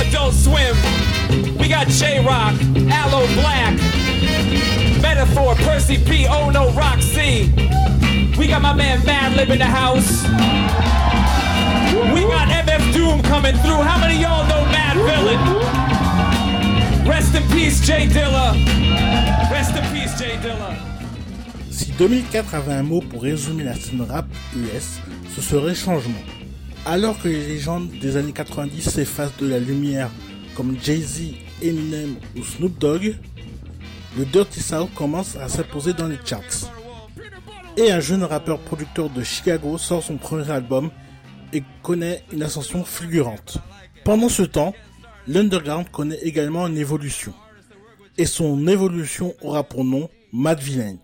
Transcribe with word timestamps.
Adult 0.00 0.34
Swim. 0.34 0.76
We 1.58 1.68
got 1.68 1.88
J 1.88 2.24
Rock, 2.24 2.54
Aloe 2.90 3.26
Black, 3.34 3.74
Metaphor, 5.00 5.54
Percy 5.56 5.98
P, 5.98 6.26
Oh 6.28 6.50
No, 6.50 6.70
Roxy. 6.72 7.52
We 8.38 8.48
got 8.48 8.62
my 8.62 8.74
man 8.74 9.00
Madlib 9.00 9.50
in 9.50 9.58
the 9.58 9.64
house. 9.64 10.24
We 12.12 12.22
got 12.22 12.48
MF 12.48 12.92
Doom 12.92 13.22
coming 13.22 13.56
through. 13.58 13.82
How 13.82 13.98
many 14.00 14.20
y'all 14.20 14.46
know 14.48 14.64
Mad 14.72 14.96
Villain? 14.96 15.40
Rest 17.08 17.34
in 17.34 17.42
peace, 17.50 17.80
Jay 17.86 18.06
Dilla. 18.06 18.54
Rest 19.50 19.76
in 19.76 19.84
peace, 19.92 20.18
Jay 20.18 20.36
Dilla. 20.42 20.74
Si 21.70 21.92
2004 21.92 22.54
avait 22.54 22.74
un 22.74 22.82
mot 22.82 23.00
pour 23.00 23.22
résumer 23.22 23.64
la 23.64 23.74
scène 23.74 24.02
rap 24.08 24.26
US, 24.56 25.00
ce 25.34 25.40
serait 25.40 25.74
changement. 25.74 26.22
Alors 26.86 27.18
que 27.18 27.28
les 27.28 27.46
légendes 27.46 27.88
des 27.88 28.18
années 28.18 28.32
90 28.32 28.90
s'effacent 28.90 29.36
de 29.38 29.46
la 29.46 29.58
lumière 29.58 30.10
comme 30.54 30.76
Jay-Z, 30.78 31.32
Eminem 31.62 32.16
ou 32.36 32.44
Snoop 32.44 32.78
Dogg, 32.78 33.16
le 34.18 34.24
Dirty 34.26 34.60
South 34.60 34.92
commence 34.94 35.34
à 35.36 35.48
s'imposer 35.48 35.94
dans 35.94 36.06
les 36.06 36.18
charts. 36.22 36.70
Et 37.78 37.90
un 37.90 38.00
jeune 38.00 38.22
rappeur 38.22 38.58
producteur 38.58 39.08
de 39.08 39.22
Chicago 39.22 39.78
sort 39.78 40.02
son 40.02 40.18
premier 40.18 40.50
album 40.50 40.90
et 41.54 41.62
connaît 41.82 42.22
une 42.32 42.42
ascension 42.42 42.84
fulgurante. 42.84 43.58
Pendant 44.04 44.28
ce 44.28 44.42
temps, 44.42 44.74
l'underground 45.26 45.90
connaît 45.90 46.20
également 46.20 46.66
une 46.66 46.76
évolution. 46.76 47.32
Et 48.18 48.26
son 48.26 48.68
évolution 48.68 49.34
aura 49.40 49.64
pour 49.64 49.84
nom 49.84 50.10
Mad 50.32 50.60
Villain. 50.60 50.96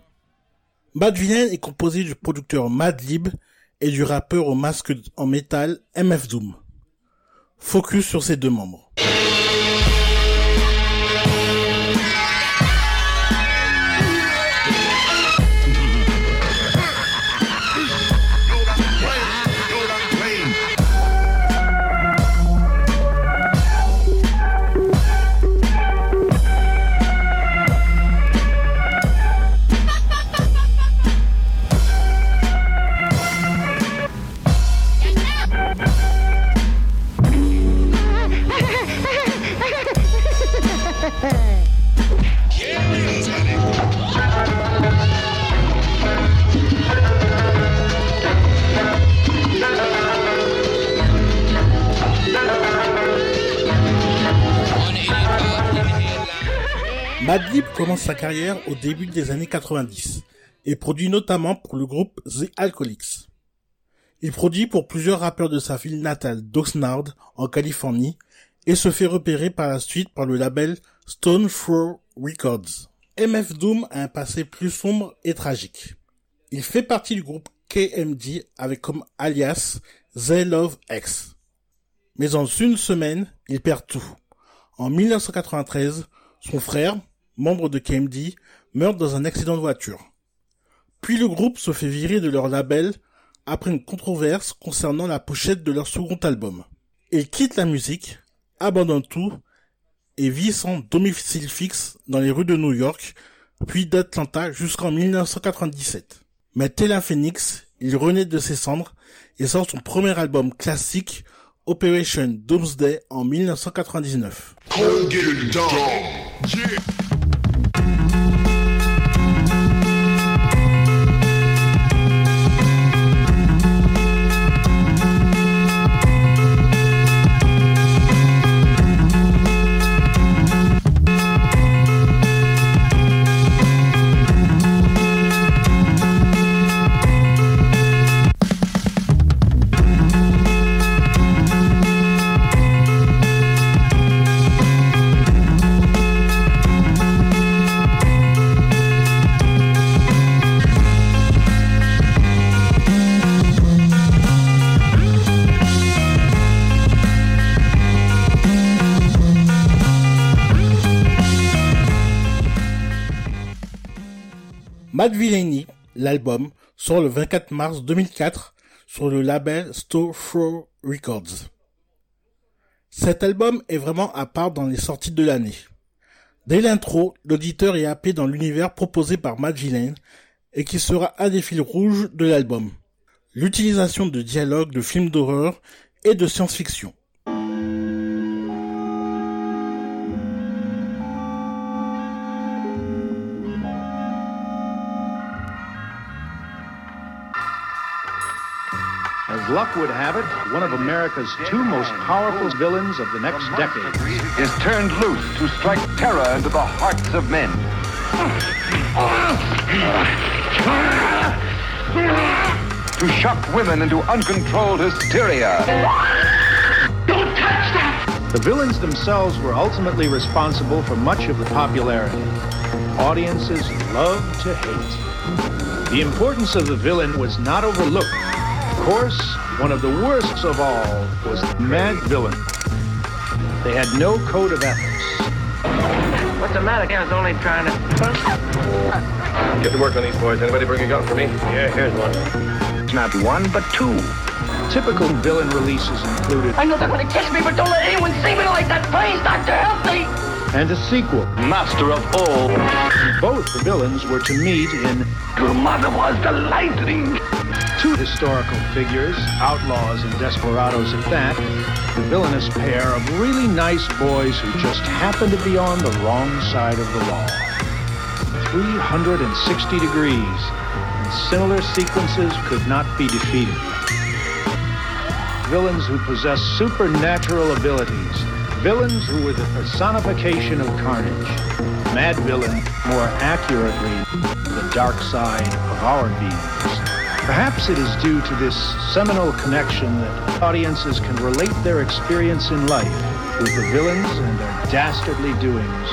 Mad 0.93 1.17
Villain 1.17 1.47
est 1.51 1.57
composé 1.57 2.03
du 2.03 2.13
producteur 2.13 2.69
Mad 2.69 3.01
Lib 3.01 3.29
et 3.81 3.89
du 3.89 4.03
rappeur 4.03 4.47
au 4.47 4.55
masque 4.55 4.93
en 5.17 5.25
métal 5.25 5.79
MF 5.95 6.27
Doom. 6.27 6.55
Focus 7.57 8.07
sur 8.07 8.23
ces 8.23 8.37
deux 8.37 8.49
membres. 8.49 8.91
Commence 57.75 58.01
sa 58.01 58.15
carrière 58.15 58.57
au 58.67 58.75
début 58.75 59.05
des 59.05 59.31
années 59.31 59.47
90 59.47 60.23
et 60.65 60.75
produit 60.75 61.09
notamment 61.09 61.55
pour 61.55 61.77
le 61.77 61.85
groupe 61.85 62.21
The 62.25 62.51
Alcoholics. 62.57 63.29
Il 64.21 64.31
produit 64.31 64.67
pour 64.67 64.87
plusieurs 64.87 65.21
rappeurs 65.21 65.49
de 65.49 65.59
sa 65.59 65.77
ville 65.77 66.01
natale 66.01 66.41
d'Oxnard 66.41 67.15
en 67.35 67.47
Californie 67.47 68.17
et 68.67 68.75
se 68.75 68.91
fait 68.91 69.05
repérer 69.05 69.49
par 69.49 69.69
la 69.69 69.79
suite 69.79 70.09
par 70.09 70.25
le 70.25 70.35
label 70.35 70.77
Stone 71.07 71.47
Throw 71.47 72.01
Records. 72.15 72.89
MF 73.19 73.53
Doom 73.53 73.87
a 73.89 74.03
un 74.03 74.07
passé 74.07 74.45
plus 74.45 74.69
sombre 74.69 75.15
et 75.23 75.33
tragique. 75.33 75.95
Il 76.51 76.63
fait 76.63 76.83
partie 76.83 77.15
du 77.15 77.23
groupe 77.23 77.49
KMD 77.69 78.45
avec 78.57 78.81
comme 78.81 79.03
alias 79.17 79.79
They 80.15 80.45
Love 80.45 80.77
X. 80.89 81.35
Mais 82.17 82.35
en 82.35 82.45
une 82.45 82.77
semaine, 82.77 83.31
il 83.47 83.61
perd 83.61 83.87
tout. 83.87 84.03
En 84.77 84.89
1993, 84.89 86.05
son 86.41 86.59
frère, 86.59 86.97
membre 87.37 87.69
de 87.69 87.79
KMD, 87.79 88.35
meurt 88.73 88.97
dans 88.97 89.15
un 89.15 89.25
accident 89.25 89.55
de 89.55 89.61
voiture. 89.61 90.11
Puis 91.01 91.17
le 91.17 91.27
groupe 91.27 91.57
se 91.57 91.73
fait 91.73 91.87
virer 91.87 92.21
de 92.21 92.29
leur 92.29 92.47
label 92.47 92.93
après 93.45 93.71
une 93.71 93.83
controverse 93.83 94.53
concernant 94.53 95.07
la 95.07 95.19
pochette 95.19 95.63
de 95.63 95.71
leur 95.71 95.87
second 95.87 96.19
album. 96.23 96.63
Il 97.11 97.29
quitte 97.29 97.55
la 97.55 97.65
musique, 97.65 98.19
abandonne 98.59 99.01
tout 99.01 99.33
et 100.17 100.29
vit 100.29 100.53
sans 100.53 100.79
domicile 100.79 101.49
fixe 101.49 101.97
dans 102.07 102.19
les 102.19 102.31
rues 102.31 102.45
de 102.45 102.55
New 102.55 102.73
York, 102.73 103.15
puis 103.67 103.85
d'Atlanta 103.85 104.51
jusqu'en 104.51 104.91
1997. 104.91 106.21
Mais 106.55 106.69
tel 106.69 106.91
un 106.91 107.01
phénix, 107.01 107.65
il 107.79 107.95
renaît 107.97 108.25
de 108.25 108.37
ses 108.37 108.55
cendres 108.55 108.93
et 109.39 109.47
sort 109.47 109.69
son 109.69 109.77
premier 109.77 110.17
album 110.17 110.53
classique, 110.53 111.23
Operation 111.65 112.27
Doomsday, 112.27 113.01
en 113.09 113.23
1999. 113.23 114.55
Mad 165.01 165.15
Villainy, 165.15 165.65
l'album, 165.95 166.51
sort 166.77 167.01
le 167.01 167.07
24 167.07 167.49
mars 167.49 167.81
2004 167.81 168.53
sur 168.85 169.09
le 169.09 169.23
label 169.23 169.73
Store 169.73 170.15
Records. 170.83 171.49
Cet 172.91 173.23
album 173.23 173.63
est 173.67 173.79
vraiment 173.79 174.13
à 174.13 174.27
part 174.27 174.51
dans 174.51 174.67
les 174.67 174.77
sorties 174.77 175.09
de 175.09 175.25
l'année. 175.25 175.55
Dès 176.45 176.61
l'intro, 176.61 177.15
l'auditeur 177.25 177.77
est 177.77 177.87
happé 177.87 178.13
dans 178.13 178.27
l'univers 178.27 178.75
proposé 178.75 179.17
par 179.17 179.39
Mad 179.39 179.55
Villain 179.55 179.95
et 180.53 180.65
qui 180.65 180.77
sera 180.77 181.15
un 181.17 181.29
des 181.29 181.41
fils 181.41 181.61
rouges 181.61 182.11
de 182.13 182.27
l'album. 182.27 182.69
L'utilisation 183.33 184.05
de 184.05 184.21
dialogues 184.21 184.71
de 184.71 184.81
films 184.81 185.09
d'horreur 185.09 185.63
et 186.03 186.13
de 186.13 186.27
science-fiction. 186.27 186.93
As 199.41 199.49
luck 199.49 199.75
would 199.75 199.89
have 199.89 200.17
it, 200.17 200.53
one 200.53 200.61
of 200.61 200.71
America's 200.73 201.35
two 201.47 201.63
most 201.63 201.89
powerful 201.93 202.49
villains 202.59 202.99
of 202.99 203.11
the 203.11 203.19
next 203.19 203.49
decade 203.57 203.95
is 204.39 204.51
turned 204.59 204.91
loose 204.99 205.37
to 205.39 205.47
strike 205.57 205.79
terror 205.97 206.35
into 206.35 206.49
the 206.49 206.61
hearts 206.61 207.11
of 207.15 207.27
men. 207.31 207.49
To 212.99 213.07
shock 213.19 213.55
women 213.55 213.81
into 213.81 214.01
uncontrolled 214.01 214.79
hysteria. 214.79 215.65
Don't 217.07 217.25
touch 217.35 217.67
that! 217.73 218.29
The 218.33 218.41
villains 218.43 218.79
themselves 218.79 219.39
were 219.39 219.55
ultimately 219.55 220.07
responsible 220.07 220.83
for 220.83 220.95
much 220.95 221.29
of 221.29 221.39
the 221.39 221.45
popularity. 221.45 222.21
Audiences 222.99 223.67
love 223.91 224.21
to 224.43 224.53
hate. 224.53 225.89
The 225.89 226.01
importance 226.01 226.55
of 226.55 226.67
the 226.67 226.75
villain 226.75 227.17
was 227.17 227.39
not 227.39 227.63
overlooked. 227.63 228.30
Of 228.81 228.87
course, 228.87 229.35
one 229.59 229.71
of 229.71 229.83
the 229.83 229.89
worst 229.89 230.43
of 230.43 230.59
all 230.59 231.05
was 231.23 231.39
the 231.39 231.59
Mad 231.59 232.01
Villain. 232.09 232.33
They 233.63 233.77
had 233.77 233.87
no 233.99 234.17
code 234.25 234.51
of 234.51 234.63
ethics. 234.63 235.05
What's 236.41 236.53
the 236.53 236.61
matter? 236.61 236.91
I 236.91 237.03
was 237.03 237.11
only 237.13 237.33
trying 237.45 237.69
to. 237.69 237.73
Get 239.61 239.71
to 239.73 239.79
work 239.79 239.95
on 239.95 240.01
these 240.01 240.15
boys. 240.17 240.41
Anybody 240.41 240.65
bring 240.65 240.81
a 240.81 240.87
gun 240.87 241.05
for 241.05 241.13
me? 241.13 241.25
Yeah, 241.53 241.69
here's 241.69 241.93
one. 241.93 242.09
It's 242.83 242.91
not 242.91 243.13
one, 243.21 243.45
but 243.53 243.63
two. 243.71 243.93
Typical 244.73 245.07
villain 245.21 245.49
releases 245.49 246.01
included 246.01 246.55
I 246.55 246.63
know 246.63 246.75
they're 246.75 246.87
going 246.87 247.05
to 247.05 247.13
catch 247.13 247.31
me, 247.31 247.39
but 247.43 247.55
don't 247.55 247.69
let 247.69 247.85
anyone 247.85 248.11
see 248.25 248.33
me 248.33 248.45
like 248.49 248.67
that. 248.67 248.81
Please, 248.89 249.21
Doctor, 249.21 249.53
help 249.61 249.85
me. 249.93 250.09
and 250.59 250.71
a 250.71 250.75
sequel. 250.89 251.27
Master 251.47 251.91
of 251.91 252.01
all. 252.15 252.49
Both 253.21 253.45
the 253.53 253.59
villains 253.63 254.07
were 254.07 254.21
to 254.21 254.33
meet 254.33 254.69
in 254.73 255.05
Your 255.37 255.53
mother 255.53 255.91
was 255.91 256.17
the 256.23 256.31
lightning. 256.31 257.19
Two 257.81 257.95
historical 257.95 258.59
figures, 258.75 259.15
outlaws 259.39 260.03
and 260.03 260.19
desperados 260.19 260.93
at 260.93 261.03
that, 261.09 261.35
the 261.95 262.01
villainous 262.03 262.47
pair 262.49 262.93
of 262.93 263.19
really 263.19 263.47
nice 263.47 263.87
boys 263.97 264.37
who 264.39 264.51
just 264.59 264.81
happen 264.81 265.31
to 265.31 265.43
be 265.43 265.57
on 265.57 265.79
the 265.79 265.89
wrong 266.03 266.29
side 266.41 266.77
of 266.77 266.85
the 266.93 266.99
law. 267.09 267.25
360 268.51 269.79
degrees, 269.79 270.13
and 270.13 271.13
similar 271.31 271.59
sequences 271.59 272.31
could 272.45 272.65
not 272.67 272.85
be 272.99 273.07
defeated. 273.07 273.57
Villains 275.49 275.87
who 275.87 275.97
possess 276.05 276.39
supernatural 276.39 277.51
abilities, 277.57 278.21
villains 278.61 279.07
who 279.07 279.25
were 279.25 279.33
the 279.33 279.45
personification 279.55 280.61
of 280.61 280.67
carnage. 280.77 281.29
Mad 281.95 282.15
villain, 282.17 282.61
more 282.85 283.09
accurately, 283.25 284.21
the 284.53 284.69
dark 284.71 285.01
side 285.01 285.47
of 285.47 285.83
our 285.83 286.09
beings. 286.19 286.80
Perhaps 287.33 287.69
it 287.69 287.77
is 287.77 287.95
due 288.03 288.19
to 288.19 288.35
this 288.43 288.57
seminal 288.93 289.31
connection 289.31 289.87
that 290.01 290.43
audiences 290.43 290.99
can 290.99 291.15
relate 291.23 291.55
their 291.63 291.81
experience 291.81 292.51
in 292.51 292.67
life 292.67 292.91
with 293.39 293.55
the 293.55 293.61
villains 293.71 294.11
and 294.19 294.37
their 294.37 294.69
dastardly 294.69 295.31
doings. 295.39 295.89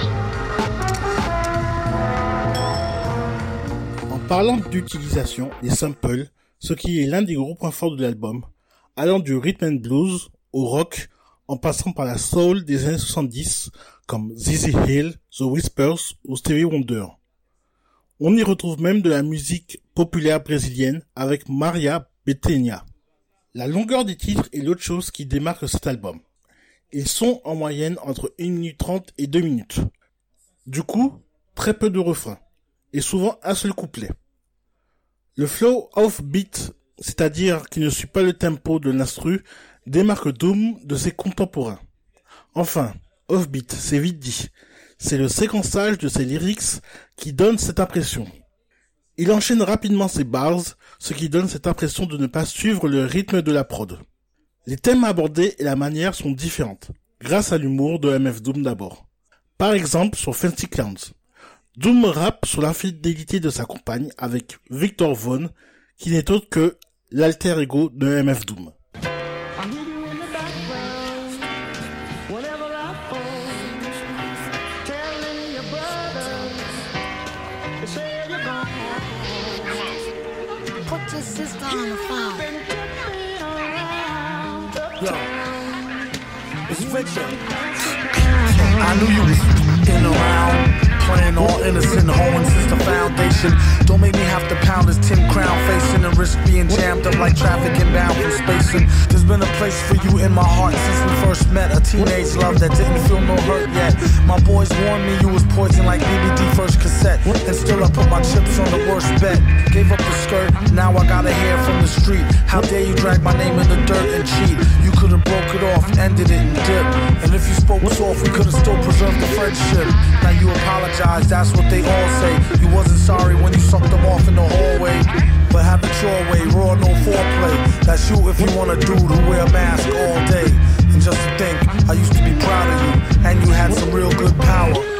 En 4.11 4.19
parlant 4.26 4.56
d'utilisation 4.56 5.50
des 5.62 5.70
samples, 5.70 6.29
ce 6.58 6.75
qui 6.75 7.05
est 7.05 7.06
l'un 7.06 7.23
des 7.23 7.35
gros 7.35 7.55
points 7.55 7.70
forts 7.70 7.94
de 7.94 8.02
l'album, 8.02 8.44
allant 8.96 9.20
du 9.20 9.37
rhythm 9.37 9.64
and 9.64 9.81
blues 9.81 10.31
au 10.52 10.67
rock, 10.67 11.08
en 11.46 11.56
passant 11.56 11.93
par 11.93 12.05
la 12.05 12.19
soul 12.19 12.64
des 12.64 12.88
années 12.88 12.99
70, 12.99 13.70
comme 14.08 14.34
ZZ 14.37 14.75
Hill, 14.88 15.14
The 15.31 15.43
Whispers 15.43 16.14
ou 16.25 16.34
Stevie 16.34 16.64
Wonder. 16.64 17.06
On 18.20 18.37
y 18.37 18.43
retrouve 18.43 18.81
même 18.81 19.00
de 19.00 19.11
la 19.11 19.23
musique 19.23 19.81
populaire 19.94 20.43
brésilienne 20.43 21.05
avec 21.15 21.49
Maria 21.49 22.11
Bethânia. 22.26 22.85
La 23.55 23.69
longueur 23.69 24.05
des 24.05 24.17
titres 24.17 24.49
est 24.53 24.59
l'autre 24.59 24.82
chose 24.82 25.12
qui 25.12 25.25
démarque 25.25 25.69
cet 25.69 25.87
album. 25.87 26.19
Ils 26.91 27.06
sont 27.06 27.41
en 27.44 27.55
moyenne 27.55 27.97
entre 28.03 28.35
1 28.41 28.50
minute 28.50 28.76
30 28.76 29.12
et 29.19 29.29
2 29.29 29.41
minutes. 29.41 29.79
Du 30.67 30.82
coup, 30.82 31.23
très 31.55 31.75
peu 31.75 31.91
de 31.91 32.00
refrains, 32.00 32.41
et 32.93 33.00
souvent 33.00 33.38
un 33.44 33.55
seul 33.55 33.73
couplet. 33.73 34.11
Le 35.37 35.47
flow 35.47 35.88
off-beat, 35.94 36.73
c'est-à-dire 36.99 37.69
qui 37.69 37.79
ne 37.79 37.88
suit 37.88 38.09
pas 38.09 38.23
le 38.23 38.32
tempo 38.32 38.81
de 38.81 38.91
l'instru, 38.91 39.44
démarque 39.87 40.32
Doom 40.37 40.81
de 40.82 40.97
ses 40.97 41.12
contemporains. 41.12 41.79
Enfin, 42.56 42.94
off-beat, 43.29 43.70
c'est 43.70 44.00
vite 44.00 44.19
dit. 44.19 44.49
C'est 44.99 45.17
le 45.17 45.29
séquençage 45.29 45.97
de 45.99 46.09
ses 46.09 46.25
lyrics 46.25 46.83
qui 47.17 47.33
donne 47.33 47.56
cette 47.56 47.79
impression. 47.79 48.27
Il 49.17 49.31
enchaîne 49.31 49.62
rapidement 49.62 50.09
ses 50.09 50.25
bars, 50.25 50.61
ce 50.99 51.15
qui 51.15 51.29
donne 51.29 51.49
cette 51.49 51.69
impression 51.69 52.05
de 52.05 52.17
ne 52.17 52.27
pas 52.27 52.45
suivre 52.45 52.89
le 52.89 53.05
rythme 53.05 53.41
de 53.41 53.53
la 53.53 53.65
prod. 53.65 53.99
Les 54.67 54.77
thèmes 54.77 55.05
abordés 55.05 55.55
et 55.59 55.65
la 55.65 55.77
manière 55.77 56.15
sont 56.15 56.33
différentes, 56.33 56.91
grâce 57.21 57.53
à 57.53 57.59
l'humour 57.59 58.00
de 58.00 58.19
MF 58.19 58.43
Doom 58.43 58.62
d'abord. 58.62 59.06
Par 59.56 59.73
exemple 59.73 60.19
sur 60.19 60.37
Fancy 60.37 60.69
Clowns. 60.69 61.15
Doom 61.77 62.05
rappe 62.05 62.44
sur 62.44 62.61
l'infidélité 62.61 63.39
de 63.39 63.51
sa 63.51 63.65
compagne 63.65 64.11
avec 64.19 64.59
Victor 64.69 65.15
Vaughn, 65.15 65.49
qui 65.97 66.11
n'est 66.11 66.31
autre 66.31 66.49
que 66.49 66.77
l'alter 67.12 67.61
ego 67.61 67.89
de 67.94 68.21
MF 68.21 68.47
Doom. 68.47 68.73
Sister 81.38 81.67
on 81.67 81.88
the 81.88 81.96
phone. 81.96 82.35
Yo, 85.00 85.14
it's 86.69 86.85
Richard. 86.87 87.31
I 88.82 88.96
knew 88.99 89.06
you 89.14 89.23
was 89.23 89.88
in 89.88 90.05
around. 90.05 90.88
Playing 91.08 91.38
all 91.38 91.62
innocent, 91.62 92.11
hoeing 92.11 92.44
since 92.44 92.69
the 92.69 92.76
foundation. 92.85 93.52
Don't 93.87 94.00
make 94.00 94.14
me 94.14 94.26
have 94.29 94.46
to 94.50 94.56
pound 94.56 94.88
this 94.88 94.99
tin 95.08 95.26
crown 95.31 95.56
facing 95.67 96.05
and 96.05 96.14
risk 96.19 96.37
being 96.44 96.69
jammed 96.69 97.06
up 97.06 97.14
like 97.19 97.35
traffic 97.35 97.81
inbound 97.81 98.14
from 98.19 98.31
spacing. 98.32 98.84
There's 99.08 99.25
been 99.25 99.41
a 99.41 99.52
place 99.56 99.81
for 99.88 99.96
you 100.05 100.19
in 100.19 100.32
my 100.32 100.44
heart 100.44 100.75
since 100.75 101.00
we 101.06 101.17
first 101.25 101.49
met. 101.50 101.73
A 101.75 101.81
teenage 101.81 102.37
love 102.37 102.61
that 102.61 102.76
didn't 102.76 103.00
feel 103.08 103.23
no 103.23 103.37
hurt 103.49 103.70
yet. 103.70 103.96
My 104.26 104.38
boys 104.41 104.69
warned 104.84 105.06
me 105.06 105.17
you 105.23 105.29
was 105.29 105.44
poison 105.56 105.87
like 105.87 106.02
BBD 106.02 106.55
first 106.55 106.79
cassette. 106.79 107.25
And 107.25 107.56
still 107.56 107.82
I 107.82 107.91
put 107.91 108.11
my 108.11 108.20
chips 108.20 108.58
on 108.58 108.69
the 108.70 108.84
worst 108.91 109.08
bet. 109.23 109.41
Gave 109.73 109.91
up 109.91 109.99
the 109.99 110.12
skirt, 110.29 110.52
now 110.88 110.99
I 110.99 111.06
gotta 111.06 111.32
hear 111.32 111.58
from 111.64 111.82
the 111.82 111.88
street. 111.88 112.25
How 112.49 112.61
dare 112.61 112.81
you 112.81 112.94
drag 112.94 113.23
my 113.23 113.37
name 113.37 113.58
in 113.58 113.69
the 113.69 113.76
dirt 113.85 114.08
and 114.17 114.25
cheat? 114.25 114.56
You 114.85 114.90
could've 114.93 115.23
broke 115.25 115.55
it 115.55 115.62
off, 115.73 115.85
ended 115.99 116.31
it 116.31 116.40
and 116.40 116.56
dipped. 116.56 117.25
And 117.25 117.35
if 117.35 117.46
you 117.49 117.55
spoke 117.55 117.82
soft, 117.93 118.23
we 118.23 118.31
could've 118.31 118.55
still 118.55 118.79
preserved 118.82 119.20
the 119.20 119.26
friendship. 119.37 119.87
Now 120.23 120.31
you 120.31 120.50
apologize, 120.50 121.29
that's 121.29 121.52
what 121.52 121.69
they 121.69 121.82
all 121.85 122.08
say. 122.20 122.35
You 122.61 122.69
wasn't 122.75 123.00
sorry 123.00 123.35
when 123.35 123.52
you 123.52 123.61
sucked 123.61 123.90
them 123.90 124.05
off 124.06 124.26
in 124.29 124.37
the 124.37 124.49
hallway. 124.49 124.96
But 125.52 125.64
have 125.64 125.85
it 125.85 125.93
your 126.00 126.20
way, 126.32 126.43
raw, 126.56 126.75
no 126.75 126.88
foreplay. 127.05 127.56
That's 127.84 128.08
you 128.08 128.17
if 128.29 128.41
you 128.41 128.49
want 128.56 128.70
a 128.70 128.76
dude 128.76 128.99
who 128.99 129.19
wear 129.29 129.44
a 129.44 129.52
mask 129.52 129.87
all 129.88 130.19
day. 130.29 130.49
And 130.93 131.02
just 131.02 131.20
to 131.20 131.31
think, 131.37 131.56
I 131.88 131.93
used 131.94 132.12
to 132.14 132.23
be 132.25 132.32
proud 132.41 132.69
of 132.73 132.79
you, 132.84 133.26
and 133.26 133.41
you 133.44 133.52
had 133.52 133.75
some 133.75 133.91
real 133.91 134.12
good 134.12 134.36
power. 134.39 134.97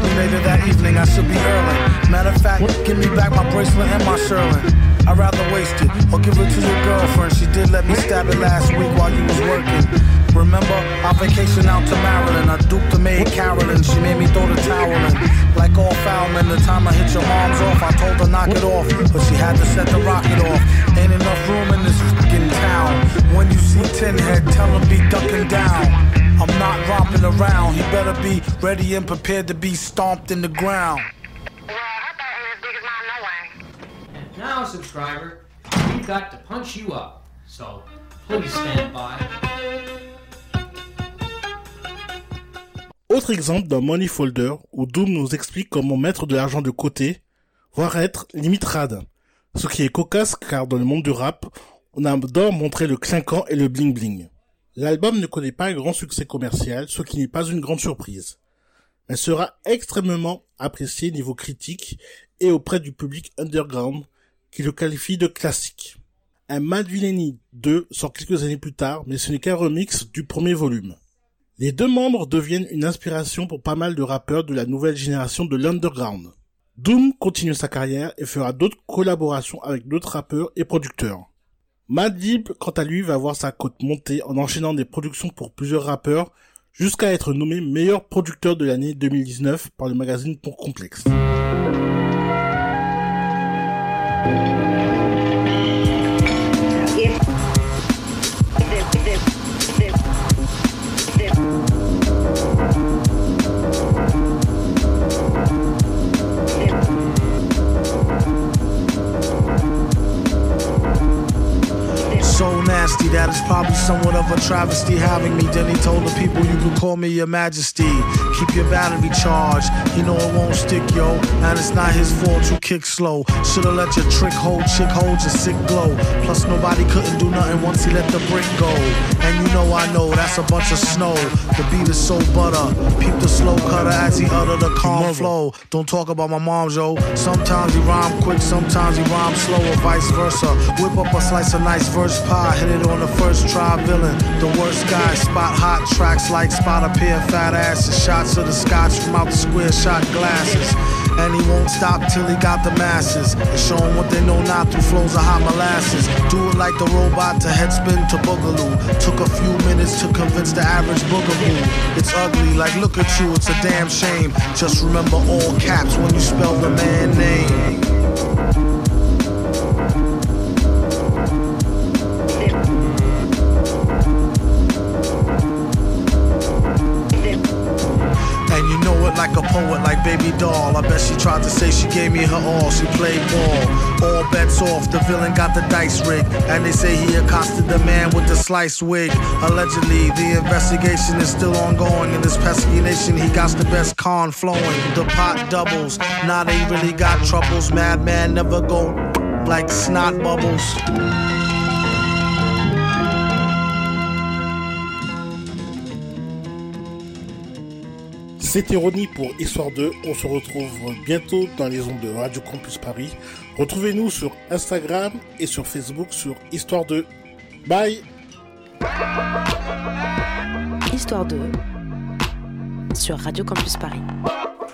Probably 0.00 0.16
later 0.16 0.40
that 0.48 0.66
evening, 0.66 0.96
I 0.96 1.04
should 1.04 1.28
be 1.28 1.36
early. 1.36 1.76
Matter 2.08 2.32
of 2.32 2.40
fact, 2.40 2.64
give 2.88 2.96
me 2.96 3.04
back 3.12 3.36
my 3.36 3.44
bracelet 3.52 3.84
and 3.92 4.02
my 4.08 4.16
Sherlin. 4.16 4.64
I'd 5.04 5.18
rather 5.18 5.44
waste 5.52 5.76
it 5.76 5.92
or 6.08 6.16
give 6.18 6.40
it 6.40 6.48
to 6.56 6.60
your 6.60 6.80
girlfriend. 6.88 7.36
She 7.36 7.44
did 7.52 7.68
let 7.68 7.84
me 7.84 7.94
stab 7.96 8.24
it 8.32 8.38
last 8.40 8.72
week 8.72 8.88
while 8.96 9.12
you 9.12 9.20
was 9.28 9.40
working. 9.44 9.84
Remember 10.32 10.72
I 11.04 11.12
vacation 11.20 11.68
out 11.68 11.84
to 11.84 11.96
Maryland? 12.00 12.50
I 12.50 12.56
duped 12.64 12.88
the 12.90 12.98
maid 12.98 13.26
Carolyn. 13.28 13.82
She 13.82 14.00
made 14.00 14.16
me 14.16 14.24
throw 14.32 14.48
the 14.48 14.56
towel 14.64 14.88
in. 14.88 15.12
Like 15.52 15.76
all 15.76 15.92
foul 16.00 16.32
men, 16.32 16.48
the 16.48 16.56
time 16.64 16.88
I 16.88 16.96
hit 16.96 17.12
your 17.12 17.26
mom's 17.28 17.60
off, 17.60 17.82
I 17.84 17.92
told 18.00 18.16
her 18.24 18.28
knock 18.28 18.48
it 18.56 18.64
off, 18.64 18.88
but 19.12 19.20
she 19.28 19.34
had 19.36 19.56
to 19.60 19.66
set 19.76 19.84
the 19.88 20.00
rocket 20.00 20.40
off. 20.48 20.96
Ain't 20.96 21.12
enough 21.12 21.40
room 21.44 21.76
in 21.76 21.84
this 21.84 22.00
fucking 22.16 22.48
town. 22.48 23.04
When 23.36 23.52
you 23.52 23.58
see 23.60 23.84
Tin 24.00 24.16
Head, 24.16 24.48
tell 24.56 24.72
him 24.72 24.88
be 24.88 24.96
ducking 25.12 25.48
down. 25.48 26.19
I'm 26.40 26.58
not 26.58 26.88
romping 26.88 27.22
around. 27.22 27.74
He 27.74 27.82
better 27.92 28.14
be 28.22 28.40
ready 28.62 28.94
and 28.94 29.06
prepared 29.06 29.46
to 29.48 29.54
be 29.54 29.74
stomped 29.74 30.30
in 30.30 30.40
the 30.40 30.48
ground. 30.48 31.02
Now, 34.38 34.64
subscriber, 34.64 35.44
we've 35.92 36.06
got 36.06 36.30
to 36.30 36.38
punch 36.38 36.76
you 36.76 36.94
up. 36.94 37.26
So 37.46 37.82
please 38.26 38.50
stand 38.50 38.94
by. 38.94 39.18
Autre 43.10 43.32
exemple 43.32 43.68
d'un 43.68 43.82
money 43.82 44.06
folder 44.06 44.54
où 44.72 44.86
Doom 44.86 45.10
nous 45.10 45.34
explique 45.34 45.68
comment 45.68 45.98
mettre 45.98 46.26
de 46.26 46.36
l'argent 46.36 46.62
de 46.62 46.70
côté, 46.70 47.20
voire 47.74 47.98
être 47.98 48.26
limite 48.32 48.64
rade. 48.64 49.02
Ce 49.56 49.66
qui 49.66 49.82
est 49.82 49.90
cocasse 49.90 50.36
car 50.36 50.66
dans 50.66 50.78
le 50.78 50.84
monde 50.84 51.02
du 51.02 51.10
rap, 51.10 51.44
on 51.92 52.06
adore 52.06 52.52
montrer 52.54 52.86
le 52.86 52.96
clinquant 52.96 53.44
et 53.48 53.56
le 53.56 53.68
bling 53.68 53.92
bling. 53.92 54.30
L'album 54.76 55.18
ne 55.18 55.26
connaît 55.26 55.50
pas 55.50 55.66
un 55.66 55.74
grand 55.74 55.92
succès 55.92 56.26
commercial, 56.26 56.88
ce 56.88 57.02
qui 57.02 57.18
n'est 57.18 57.28
pas 57.28 57.44
une 57.44 57.60
grande 57.60 57.80
surprise. 57.80 58.38
Mais 59.08 59.16
sera 59.16 59.58
extrêmement 59.64 60.44
apprécié 60.58 61.10
niveau 61.10 61.34
critique 61.34 61.98
et 62.38 62.52
auprès 62.52 62.78
du 62.78 62.92
public 62.92 63.32
underground 63.36 64.04
qui 64.52 64.62
le 64.62 64.70
qualifie 64.70 65.18
de 65.18 65.26
classique. 65.26 65.96
Un 66.48 66.60
Mad 66.60 66.86
Villainy 66.86 67.38
2 67.52 67.88
sort 67.90 68.12
quelques 68.12 68.44
années 68.44 68.56
plus 68.56 68.72
tard, 68.72 69.02
mais 69.06 69.18
ce 69.18 69.32
n'est 69.32 69.38
qu'un 69.40 69.54
remix 69.54 70.10
du 70.10 70.24
premier 70.24 70.54
volume. 70.54 70.94
Les 71.58 71.72
deux 71.72 71.88
membres 71.88 72.26
deviennent 72.26 72.68
une 72.70 72.84
inspiration 72.84 73.46
pour 73.46 73.62
pas 73.62 73.74
mal 73.74 73.94
de 73.94 74.02
rappeurs 74.02 74.44
de 74.44 74.54
la 74.54 74.66
nouvelle 74.66 74.96
génération 74.96 75.44
de 75.44 75.56
l'underground. 75.56 76.28
Doom 76.76 77.12
continue 77.18 77.54
sa 77.54 77.68
carrière 77.68 78.12
et 78.18 78.24
fera 78.24 78.52
d'autres 78.52 78.78
collaborations 78.86 79.62
avec 79.62 79.86
d'autres 79.86 80.12
rappeurs 80.12 80.50
et 80.56 80.64
producteurs. 80.64 81.29
Madib, 81.92 82.50
quant 82.60 82.70
à 82.70 82.84
lui, 82.84 83.02
va 83.02 83.16
voir 83.16 83.34
sa 83.34 83.50
cote 83.50 83.82
monter 83.82 84.22
en 84.22 84.36
enchaînant 84.36 84.74
des 84.74 84.84
productions 84.84 85.28
pour 85.28 85.50
plusieurs 85.50 85.82
rappeurs 85.82 86.30
jusqu'à 86.72 87.12
être 87.12 87.32
nommé 87.34 87.60
meilleur 87.60 88.04
producteur 88.04 88.54
de 88.54 88.64
l'année 88.64 88.94
2019 88.94 89.70
par 89.76 89.88
le 89.88 89.96
magazine 89.96 90.38
Pour 90.38 90.56
Complexe. 90.56 91.02
That 113.10 113.28
it's 113.28 113.40
probably 113.42 113.74
somewhat 113.74 114.14
of 114.14 114.30
a 114.30 114.40
travesty 114.40 114.94
having 114.94 115.36
me. 115.36 115.42
Then 115.46 115.68
he 115.68 115.82
told 115.82 116.04
the 116.04 116.14
people 116.14 116.44
you 116.44 116.56
can 116.58 116.76
call 116.76 116.96
me 116.96 117.08
your 117.08 117.26
majesty. 117.26 117.90
Keep 118.40 118.56
your 118.56 118.70
battery 118.70 119.10
charged. 119.10 119.68
You 119.94 120.02
know 120.02 120.16
it 120.16 120.34
won't 120.34 120.54
stick, 120.54 120.82
yo. 120.94 121.12
And 121.44 121.58
it's 121.58 121.74
not 121.74 121.92
his 121.92 122.10
fault 122.22 122.50
you 122.50 122.56
kick 122.60 122.86
slow. 122.86 123.22
Should've 123.44 123.74
let 123.74 123.94
your 123.96 124.08
trick 124.10 124.32
hold, 124.32 124.64
chick 124.64 124.88
hold 124.88 125.20
your 125.20 125.28
sick 125.28 125.56
glow. 125.68 125.94
Plus 126.24 126.46
nobody 126.46 126.84
couldn't 126.86 127.18
do 127.18 127.30
nothing 127.30 127.60
once 127.60 127.84
he 127.84 127.92
let 127.92 128.10
the 128.10 128.18
brick 128.30 128.46
go. 128.58 128.72
And 129.20 129.46
you 129.46 129.52
know 129.52 129.70
I 129.74 129.92
know 129.92 130.08
that's 130.08 130.38
a 130.38 130.42
bunch 130.44 130.72
of 130.72 130.78
snow. 130.78 131.12
The 131.58 131.68
beat 131.70 131.88
is 131.90 131.98
so 131.98 132.18
butter. 132.32 132.72
Peep 132.98 133.12
the 133.20 133.28
slow 133.28 133.56
cutter 133.56 133.90
as 133.90 134.18
he 134.18 134.26
utter 134.30 134.56
the 134.56 134.74
calm 134.74 135.12
flow. 135.12 135.52
Don't 135.68 135.86
talk 135.86 136.08
about 136.08 136.30
my 136.30 136.38
mom, 136.38 136.70
yo. 136.70 136.96
Sometimes 137.14 137.74
he 137.74 137.80
rhyme 137.80 138.22
quick, 138.22 138.40
sometimes 138.40 138.96
he 138.96 139.02
rhyme 139.04 139.34
slow, 139.34 139.60
or 139.70 139.76
vice 139.76 140.10
versa. 140.12 140.54
Whip 140.80 140.96
up 140.96 141.12
a 141.12 141.20
slice 141.20 141.52
of 141.52 141.60
nice 141.60 141.88
verse 141.88 142.18
pie, 142.26 142.56
hit 142.56 142.70
it 142.70 142.86
on 142.86 143.00
the 143.00 143.08
first 143.20 143.48
try. 143.50 143.76
Villain, 143.84 144.16
the 144.40 144.48
worst 144.58 144.88
guy. 144.88 145.14
Spot 145.14 145.52
hot 145.52 145.86
tracks 145.94 146.30
like 146.30 146.50
spot 146.50 146.84
a 146.84 146.98
pair 146.98 147.18
of 147.18 147.30
fat 147.30 147.52
asses. 147.52 148.02
Shots 148.02 148.29
of 148.36 148.46
the 148.46 148.52
scotch 148.52 148.98
from 148.98 149.14
out 149.16 149.26
the 149.26 149.36
square 149.36 149.72
shot 149.72 150.02
glasses. 150.12 150.74
And 151.18 151.34
he 151.34 151.42
won't 151.50 151.70
stop 151.70 152.00
till 152.12 152.26
he 152.26 152.36
got 152.36 152.64
the 152.64 152.70
masses. 152.72 153.34
And 153.34 153.58
show 153.58 153.76
'em 153.76 153.96
what 153.96 154.10
they 154.10 154.20
know 154.24 154.40
not 154.42 154.70
through 154.70 154.82
flows 154.82 155.14
of 155.14 155.22
hot 155.22 155.42
molasses. 155.42 156.06
Do 156.30 156.38
it 156.50 156.56
like 156.56 156.76
the 156.78 156.86
robot 156.86 157.40
to 157.42 157.48
headspin 157.48 158.08
to 158.10 158.16
boogaloo. 158.26 158.74
Took 159.04 159.20
a 159.20 159.28
few 159.38 159.52
minutes 159.68 160.00
to 160.00 160.08
convince 160.08 160.52
the 160.52 160.62
average 160.62 161.02
boogaboo. 161.10 161.58
It's 161.96 162.12
ugly, 162.14 162.54
like 162.54 162.74
look 162.76 162.98
at 162.98 163.10
you, 163.20 163.32
it's 163.34 163.48
a 163.48 163.56
damn 163.62 163.88
shame. 163.88 164.32
Just 164.54 164.82
remember 164.82 165.16
all 165.16 165.52
caps 165.58 165.96
when 165.96 166.12
you 166.14 166.20
spell 166.20 166.54
the 166.54 166.70
man 166.70 167.16
name. 167.18 167.99
And 178.60 178.68
you 178.68 178.78
know 178.80 178.94
it 179.06 179.16
like 179.16 179.34
a 179.38 179.42
poet, 179.42 179.80
like 179.84 180.04
baby 180.04 180.36
doll. 180.36 180.76
I 180.76 180.82
bet 180.82 181.00
she 181.00 181.16
tried 181.16 181.42
to 181.44 181.48
say 181.48 181.70
she 181.70 181.88
gave 181.88 182.12
me 182.12 182.24
her 182.24 182.36
all. 182.36 182.70
She 182.70 182.84
played 182.98 183.22
ball. 183.30 184.04
All 184.04 184.30
bets 184.30 184.60
off. 184.60 184.90
The 184.90 184.98
villain 185.08 185.32
got 185.32 185.54
the 185.54 185.62
dice 185.70 186.06
rig. 186.06 186.26
And 186.52 186.62
they 186.62 186.72
say 186.72 186.94
he 186.94 187.14
accosted 187.14 187.68
the 187.68 187.78
man 187.78 188.10
with 188.10 188.28
the 188.28 188.36
slice 188.36 188.82
wig. 188.82 189.12
Allegedly, 189.40 190.08
the 190.10 190.36
investigation 190.36 191.16
is 191.22 191.30
still 191.30 191.56
ongoing. 191.56 192.12
In 192.12 192.20
this 192.20 192.36
pesky 192.36 192.82
nation, 192.82 193.16
he 193.16 193.30
got 193.30 193.48
the 193.56 193.64
best 193.64 193.96
con 193.96 194.30
flowing. 194.30 194.60
The 194.94 195.04
pot 195.08 195.48
doubles. 195.48 195.98
Now 196.28 196.44
they 196.44 196.62
really 196.66 196.92
got 196.92 197.24
troubles. 197.24 197.72
Madman 197.72 198.34
never 198.34 198.60
go 198.60 198.92
like 199.46 199.70
snot 199.70 200.18
bubbles. 200.18 200.60
C'était 208.52 208.74
Ronnie 208.74 209.06
pour 209.06 209.28
Histoire 209.38 209.70
2. 209.70 209.92
On 210.08 210.12
se 210.12 210.26
retrouve 210.26 210.72
bientôt 211.06 211.46
dans 211.56 211.68
les 211.68 211.82
ondes 211.82 212.00
de 212.00 212.08
Radio 212.08 212.42
Campus 212.42 212.78
Paris. 212.78 213.12
Retrouvez-nous 213.56 214.10
sur 214.10 214.32
Instagram 214.50 215.12
et 215.38 215.46
sur 215.46 215.64
Facebook 215.64 216.08
sur 216.10 216.34
Histoire 216.50 216.84
2. 216.84 217.06
Bye 217.68 218.02
Histoire 220.92 221.26
2 221.26 221.38
sur 222.92 223.20
Radio 223.20 223.44
Campus 223.44 223.76
Paris. 223.76 224.02